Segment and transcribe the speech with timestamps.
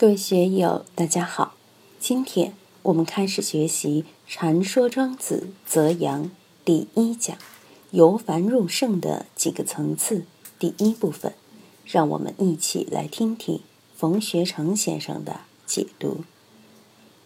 [0.00, 1.56] 各位学友，大家好。
[1.98, 6.24] 今天我们开始学习《禅说庄子·泽阳》
[6.64, 7.36] 第一讲
[7.92, 10.24] “由凡入圣”的几个层次。
[10.58, 11.34] 第一部分，
[11.84, 13.60] 让我们一起来听听
[13.94, 16.24] 冯学成先生的解读。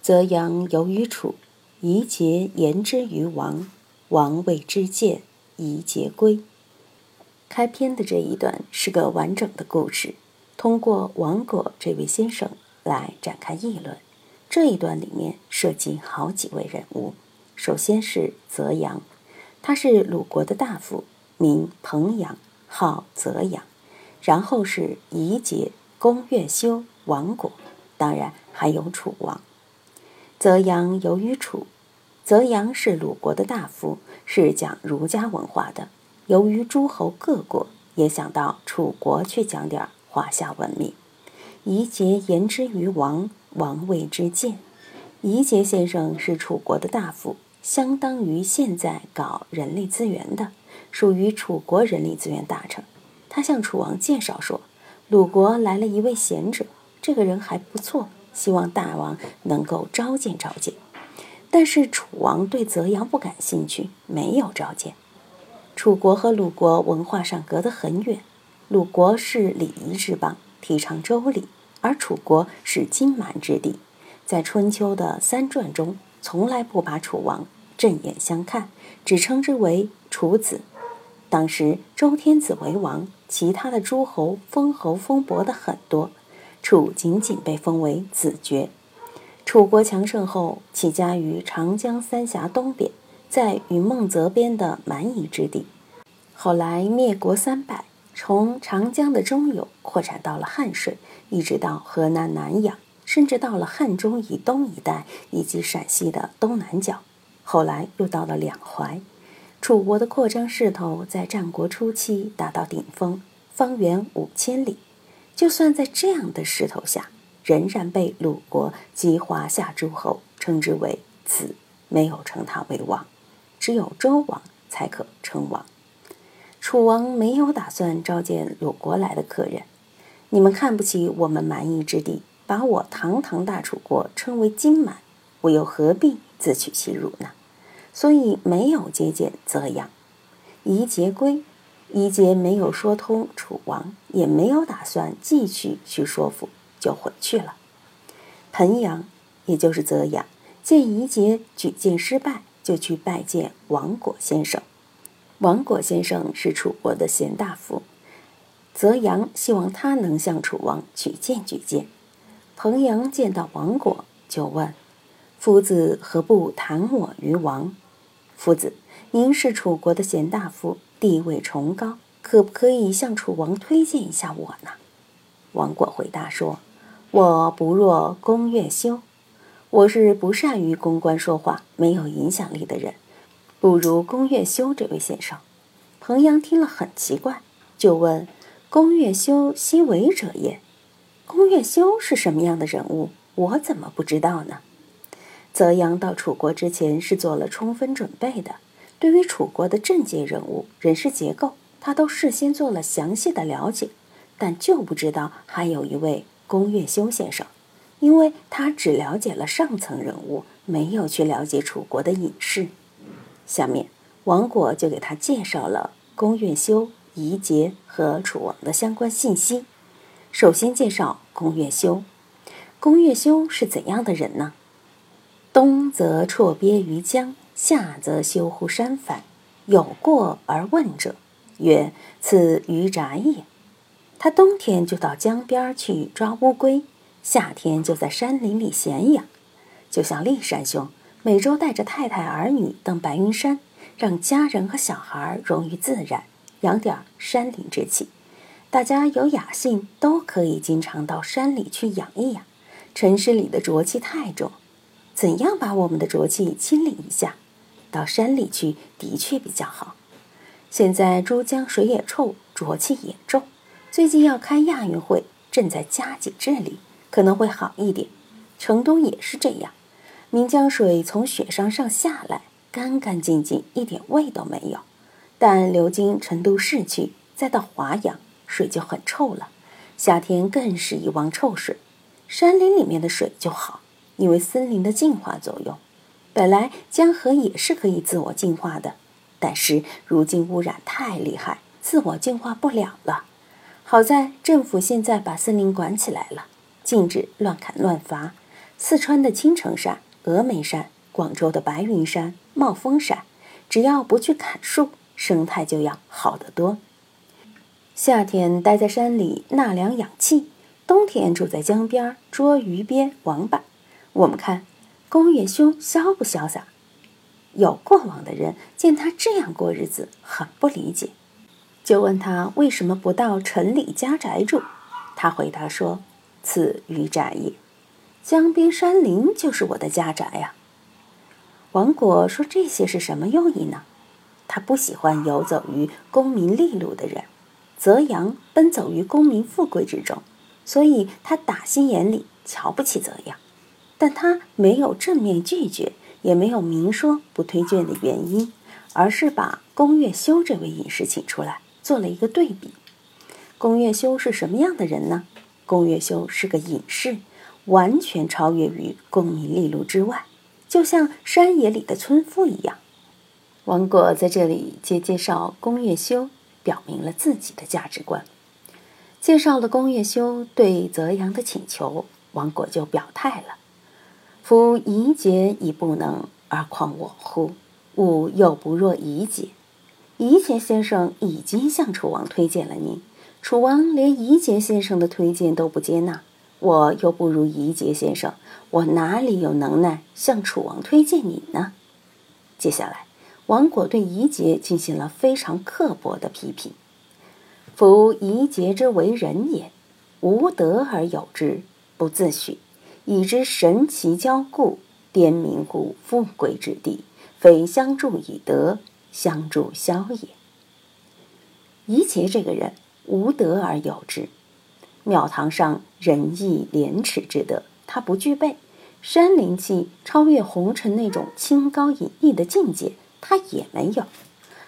[0.00, 1.34] 泽阳游于楚，
[1.82, 3.70] 宜节言之于王，
[4.08, 5.20] 王谓之见，
[5.58, 6.40] 宜节归。
[7.50, 10.14] 开篇的这一段是个完整的故事。
[10.62, 12.48] 通过王果这位先生
[12.84, 13.96] 来展开议论，
[14.48, 17.14] 这一段里面涉及好几位人物。
[17.56, 19.02] 首先是泽阳，
[19.60, 21.02] 他是鲁国的大夫，
[21.36, 23.64] 名彭阳，号泽阳。
[24.20, 27.50] 然后是夷节、公越修、王果，
[27.98, 29.40] 当然还有楚王。
[30.38, 31.66] 泽阳由于楚，
[32.24, 35.88] 泽阳是鲁国的大夫，是讲儒家文化的。
[36.28, 39.88] 由于诸侯各国也想到楚国去讲点儿。
[40.14, 40.92] 华夏文明，
[41.64, 44.58] 宜节言之于王，王谓之见。
[45.22, 50.48] 宜节先生是楚国的大夫，相当于现在搞人力资源的，
[50.90, 52.84] 属于楚国人力资源大臣。
[53.30, 54.60] 他向楚王介绍说，
[55.08, 56.66] 鲁国来了一位贤者，
[57.00, 60.74] 这个人还不错，希望大王能够召见召见。
[61.50, 64.92] 但是楚王对泽阳不感兴趣，没有召见。
[65.74, 68.20] 楚国和鲁国文化上隔得很远。
[68.72, 71.42] 鲁国是礼仪之邦，提倡周礼；
[71.82, 73.78] 而楚国是荆蛮之地，
[74.24, 77.44] 在春秋的三传中，从来不把楚王
[77.76, 78.70] 正眼相看，
[79.04, 80.62] 只称之为楚子。
[81.28, 86.10] 当时周天子为王，其他的诸侯封侯封伯的很多，
[86.62, 88.70] 楚仅仅被封为子爵。
[89.44, 92.90] 楚国强盛后，起家于长江三峡东边，
[93.28, 95.66] 在与孟泽边的蛮夷之地，
[96.32, 97.84] 后来灭国三百。
[98.14, 100.98] 从长江的中游扩展到了汉水，
[101.30, 107.00] 一直到河南南阳，甚至到了汉中以东一带以及陕西的东南角。
[107.42, 109.00] 后来又到了两淮。
[109.60, 113.22] 楚国的扩张势头在战国初期达到顶峰，
[113.54, 114.76] 方圆五千里。
[115.34, 117.08] 就算在这样的势头下，
[117.42, 121.54] 仍然被鲁国及华夏诸侯称之为子，
[121.88, 123.06] 没有称他为王。
[123.58, 125.64] 只有周王才可称王。
[126.62, 129.64] 楚王没有打算召见鲁国来的客人，
[130.30, 134.98] 你们看不起我们蛮夷之地，把我堂堂大楚国称为荆蛮，
[135.40, 137.30] 我又何必自取其辱呢？
[137.92, 139.90] 所以没有接见泽阳，
[140.62, 141.42] 宜节归，
[141.92, 147.56] 宜节没有说通楚王，也没有打算继续去说服，就回去了。
[148.52, 149.04] 彭阳，
[149.46, 150.24] 也就是泽阳，
[150.62, 154.62] 见宜节举荐失败，就去拜见王果先生。
[155.42, 157.82] 王果先生是楚国的贤大夫，
[158.74, 161.88] 泽阳希望他能向楚王举荐举荐。
[162.54, 164.72] 彭阳见到王果，就问
[165.40, 167.74] ：“夫子何不谈我于王？
[168.36, 168.74] 夫子，
[169.10, 174.70] 您是楚国的贤大夫，地位崇高，可不可以向楚王推荐一下我呢？”
[175.54, 176.60] 王果回答说
[177.10, 179.00] ：“我不若公越修，
[179.70, 182.94] 我是不善于公关说话、没有影响力的人。”
[183.62, 185.38] 不如宫月修这位先生。
[186.00, 187.42] 彭阳听了很奇怪，
[187.78, 188.26] 就问
[188.68, 190.58] ：“宫月修昔为者也？
[191.26, 193.10] 宫月修是什么样的人物？
[193.36, 194.58] 我怎么不知道呢？”
[195.54, 198.56] 泽阳到楚国之前是做了充分准备的，
[198.98, 203.90] 对于楚国的政界人物、人事结构，他都事先做了详细的了解，
[204.38, 207.46] 但就不知道还有一位宫月修先生，
[208.00, 212.66] 因为他只了解了上层人物，没有去了解楚国的隐士。
[213.46, 213.88] 下面，
[214.24, 219.64] 王果就给他介绍了宫越修、夷节和楚王的相关信息。
[220.30, 222.02] 首先介绍宫越修。
[222.80, 224.52] 宫越修是怎样的人呢？
[225.52, 229.22] 冬则辍鳖于江，夏则修乎山樊。
[229.66, 231.14] 有过而问者，
[231.58, 233.44] 曰：“此鱼杂也。”
[234.18, 236.82] 他冬天就到江边去抓乌龟，
[237.22, 239.24] 夏天就在山林里闲养，
[239.90, 240.88] 就像骊山兄。
[241.24, 243.60] 每周带着太太儿女登白云山，
[243.96, 246.24] 让家人和小孩融于自然，
[246.62, 248.08] 养点山林之气。
[248.70, 252.42] 大家有雅兴，都可以经常到山里去养一养。
[252.92, 254.50] 城市里的浊气太重，
[255.14, 257.36] 怎样把我们的浊气清理一下？
[257.92, 259.94] 到山里去的确比较好。
[260.72, 263.44] 现在珠江水也臭，浊气也重。
[263.92, 265.22] 最近要开亚运会，
[265.52, 266.80] 正在加紧治理，
[267.10, 268.08] 可能会好一点。
[268.58, 269.72] 成都也是这样。
[270.34, 272.40] 岷江水从雪山上下来，
[272.70, 274.78] 干干净净，一点味都没有。
[275.38, 279.50] 但流经成都市区，再到华阳，水就很臭了。
[279.98, 281.76] 夏天更是一汪臭水。
[282.28, 283.80] 山林里面的水就好，
[284.16, 285.76] 因为森林的净化作用。
[286.32, 288.94] 本来江河也是可以自我净化的，
[289.38, 293.24] 但是如今污染太厉害，自我净化不了了。
[293.84, 296.46] 好在政府现在把森林管起来了，
[296.82, 298.32] 禁止乱砍乱伐。
[298.78, 303.22] 四川的青城山、峨眉山，广州的白云山、帽峰山，
[303.68, 306.78] 只要不去砍树，生态就要好得多。
[307.94, 310.48] 夏天待在山里纳凉养气，
[310.86, 313.62] 冬天住在江边捉鱼鳖王八。
[314.12, 314.66] 我们看。
[315.08, 316.64] 宫岳兄潇不潇洒？
[317.52, 321.10] 有过往的人见他这样过日子，很不理解，
[321.84, 324.62] 就问他为什么不到城里家宅住。
[325.14, 326.00] 他回答说
[326.42, 327.52] ：“此渔宅也，
[328.22, 330.54] 江边山林就是我的家宅呀。”
[331.72, 333.82] 王果说：“这些是什么用意呢？”
[334.46, 337.24] 他不喜欢游走于功名利禄的人，
[337.78, 340.22] 泽阳奔走于功名富贵之中，
[340.66, 343.36] 所以他打心眼里瞧不起泽阳。
[343.96, 348.52] 但他没有正面拒绝，也没有明说不推荐的原因，
[348.92, 352.74] 而是把宫月修这位隐士请出来，做了一个对比。
[353.56, 355.24] 宫月修是什么样的人呢？
[355.64, 357.16] 宫月修是个隐士，
[357.66, 360.24] 完全超越于功名利禄之外，
[360.68, 362.78] 就像山野里的村夫一样。
[363.64, 366.28] 王果在这里借介绍宫月修，
[366.62, 368.24] 表明了自己的价值观。
[369.20, 373.54] 介绍了宫月修对泽阳的请求，王果就表态了。
[374.42, 377.52] 夫夷节已不能，而况我乎？
[377.94, 379.48] 吾又不若夷节。
[380.16, 383.00] 夷节先生已经向楚王推荐了您，
[383.40, 386.22] 楚王连夷节先生的推荐都不接纳，
[386.62, 388.34] 我又不如宜节先生，
[388.70, 391.72] 我哪里有能耐向楚王推荐你呢？
[392.56, 393.06] 接下来，
[393.46, 396.70] 王果对宜节进行了非常刻薄的批评。
[397.74, 399.72] 夫宜节之为人也，
[400.20, 401.62] 无德而有之，
[401.96, 402.58] 不自诩。
[403.06, 404.78] 以之神奇交固，
[405.10, 407.02] 颠民故富贵之地，
[407.40, 408.78] 非相助以德，
[409.10, 410.28] 相助消也。
[411.86, 412.74] 宜节这个人
[413.06, 414.28] 无德而有之，
[415.04, 418.56] 庙堂上仁义廉耻之德他不具备，
[419.00, 424.04] 山林气超越红尘那种清高隐逸的境界他也没有，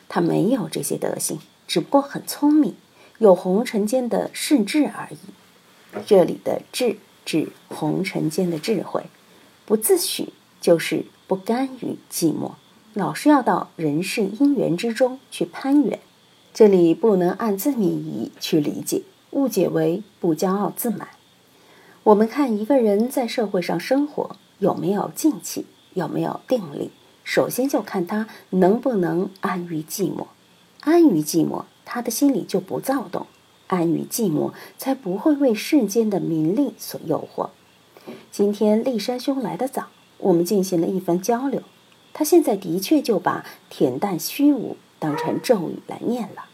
[0.09, 2.75] 他没有这些德行，只不过很聪明，
[3.19, 6.01] 有红尘间的世智而已。
[6.07, 6.97] 这里的智。
[7.27, 9.05] 指红尘间的智慧，
[9.65, 10.29] 不自诩
[10.61, 12.51] 就是不甘于寂寞，
[12.93, 15.99] 老是要到人世因缘之中去攀援。
[16.53, 19.01] 这里不能按字面意义去理解，
[19.35, 21.09] 误解为不骄傲自满。
[22.05, 26.91] 我们看一个人在社会上生活有没有静气，有没有定力，
[27.23, 30.27] 首先就看他能不能安于寂寞。
[30.81, 33.27] 安于寂寞，他的心里就不躁动。
[33.67, 37.49] 安于寂寞，才不会为世间的名利所诱惑。
[38.31, 39.87] 今天立山兄来的早，
[40.19, 41.63] 我们进行了一番交流。
[42.13, 46.45] 他现在的确就把“恬淡虚无”当成咒语来念了。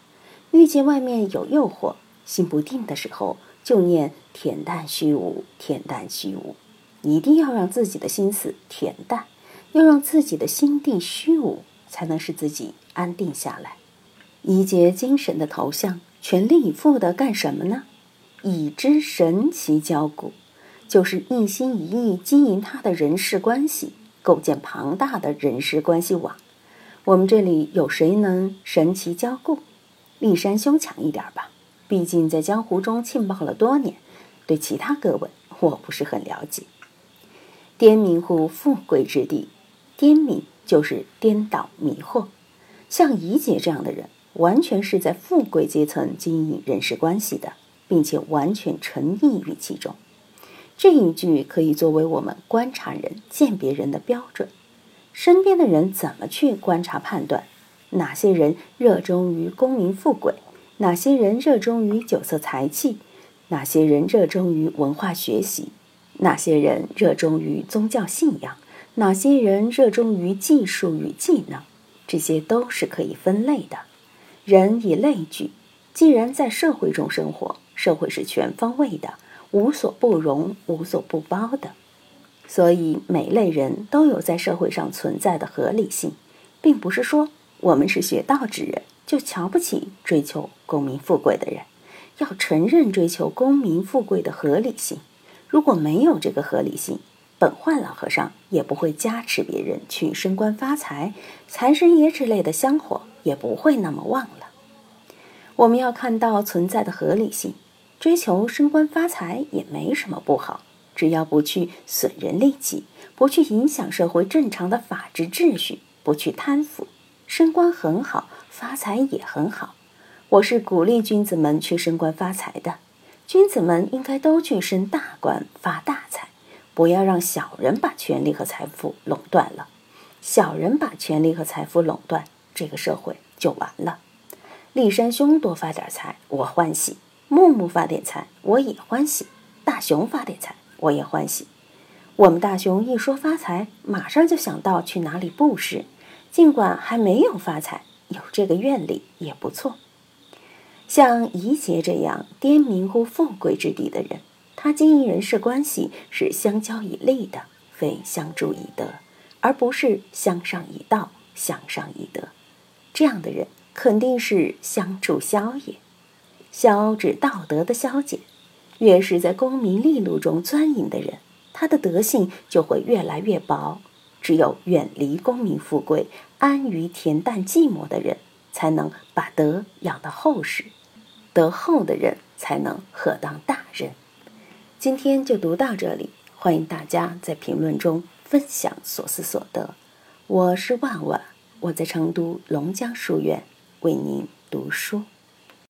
[0.53, 1.97] 遇见外面有诱惑，
[2.31, 6.55] 心不定的时候，就念“恬淡虚无，恬淡虚无”。
[7.03, 9.25] 一定要让自己的心思恬淡，
[9.73, 13.73] 要让自己的心地虚无，才能使自己安定下来。
[14.43, 16.00] 一节精神的头像。
[16.23, 17.85] 全力以赴的干什么呢？
[18.43, 20.35] 以之神奇交固，
[20.87, 26.37] 就是一心一意经营他的人事关系，构建庞大的人事关系网。
[27.07, 29.61] 我们这里有谁能神奇交固？
[30.19, 31.49] 立山兄强一点吧，
[31.90, 33.97] 毕竟在江湖中浸泡了多年。
[34.47, 35.28] 对其他各位，
[35.59, 36.62] 我不是很了解。
[37.76, 39.49] 颠民乎富贵之地，
[39.97, 42.28] 颠民就是颠倒迷惑。
[42.88, 44.09] 像怡姐这样的人。
[44.35, 47.54] 完全是在富贵阶层经营人事关系的，
[47.88, 49.97] 并且完全沉溺于其中。
[50.78, 54.49] 这一句可以作为我们观察人、鉴别人的标准。
[55.12, 57.49] 身边的人怎么去观察判断？
[57.90, 60.35] 哪些人热衷于功名富贵？
[60.82, 62.96] 哪些人热衷于酒色财气？
[63.49, 65.68] 哪些人热衷于文化学习？
[66.20, 68.56] 哪些人热衷于宗教信仰？
[68.94, 71.60] 哪些人热衷于技术与技能？
[72.06, 73.80] 这些都是可以分类的。
[74.46, 75.50] 人以类聚，
[75.92, 79.16] 既然在社会中生活，社会是全方位的，
[79.50, 81.72] 无所不容、无所不包的，
[82.49, 86.12] 所以每类人都有在社会上存在的合理性，
[86.62, 87.28] 并不是说
[87.60, 88.80] 我们是学道之人
[89.11, 91.64] 就瞧不起追求功名富贵的人，
[92.19, 94.99] 要承认追求功名富贵的合理性。
[95.49, 97.00] 如果没有这个合理性，
[97.37, 101.12] 本焕老和尚也不会加持别人去升官发财，
[101.49, 104.47] 财神爷之类的香火也不会那么旺了。
[105.57, 107.55] 我们要看到存在的合理性，
[107.99, 110.61] 追求升官发财也没什么不好，
[110.95, 112.85] 只要不去损人利己，
[113.17, 116.87] 不去影响社会正常的法治秩序，不去贪腐，
[117.30, 119.76] 升官很好，发财也很好。
[120.30, 122.75] 我是鼓励君子们去升官发财的，
[123.25, 126.26] 君子们应该都去升大官发大财，
[126.75, 129.68] 不要让小人把权力和财富垄断了。
[130.20, 134.00] 小人把权力和财富垄断，这个社会就完了。
[134.72, 136.96] 立山兄多发点财，我欢喜；
[137.28, 139.26] 木木发点财，我也欢喜；
[139.64, 141.46] 大熊发点财，我也欢喜。
[142.16, 145.84] 我们大熊一说发财，马上就想到去哪里布施，
[146.30, 149.76] 尽管还没有发财，有这个愿力也不错。
[150.87, 154.20] 像怡杰这样颠民乎富贵之地的人，
[154.56, 158.87] 他经营人事关系是相交以利的，非相助以德，
[159.40, 162.28] 而不是相上以道，相上以德。
[162.92, 165.76] 这样的人肯定是相助消也。
[166.52, 168.18] 消指道德的消减，
[168.78, 171.18] 越是在功名利禄中钻营的人，
[171.52, 173.80] 他的德性就会越来越薄。
[174.21, 176.07] 只有远离功名富贵，
[176.39, 178.17] 安于恬淡寂寞的人，
[178.53, 180.67] 才能把德养到厚实。
[181.33, 183.93] 德厚的人才能鹤当大任。
[184.79, 189.75] 今天就读到这里，欢迎大家在评论中分享所思所得。
[190.27, 191.21] 我是万万，
[191.61, 193.45] 我在成都龙江书院
[193.81, 195.03] 为您读书。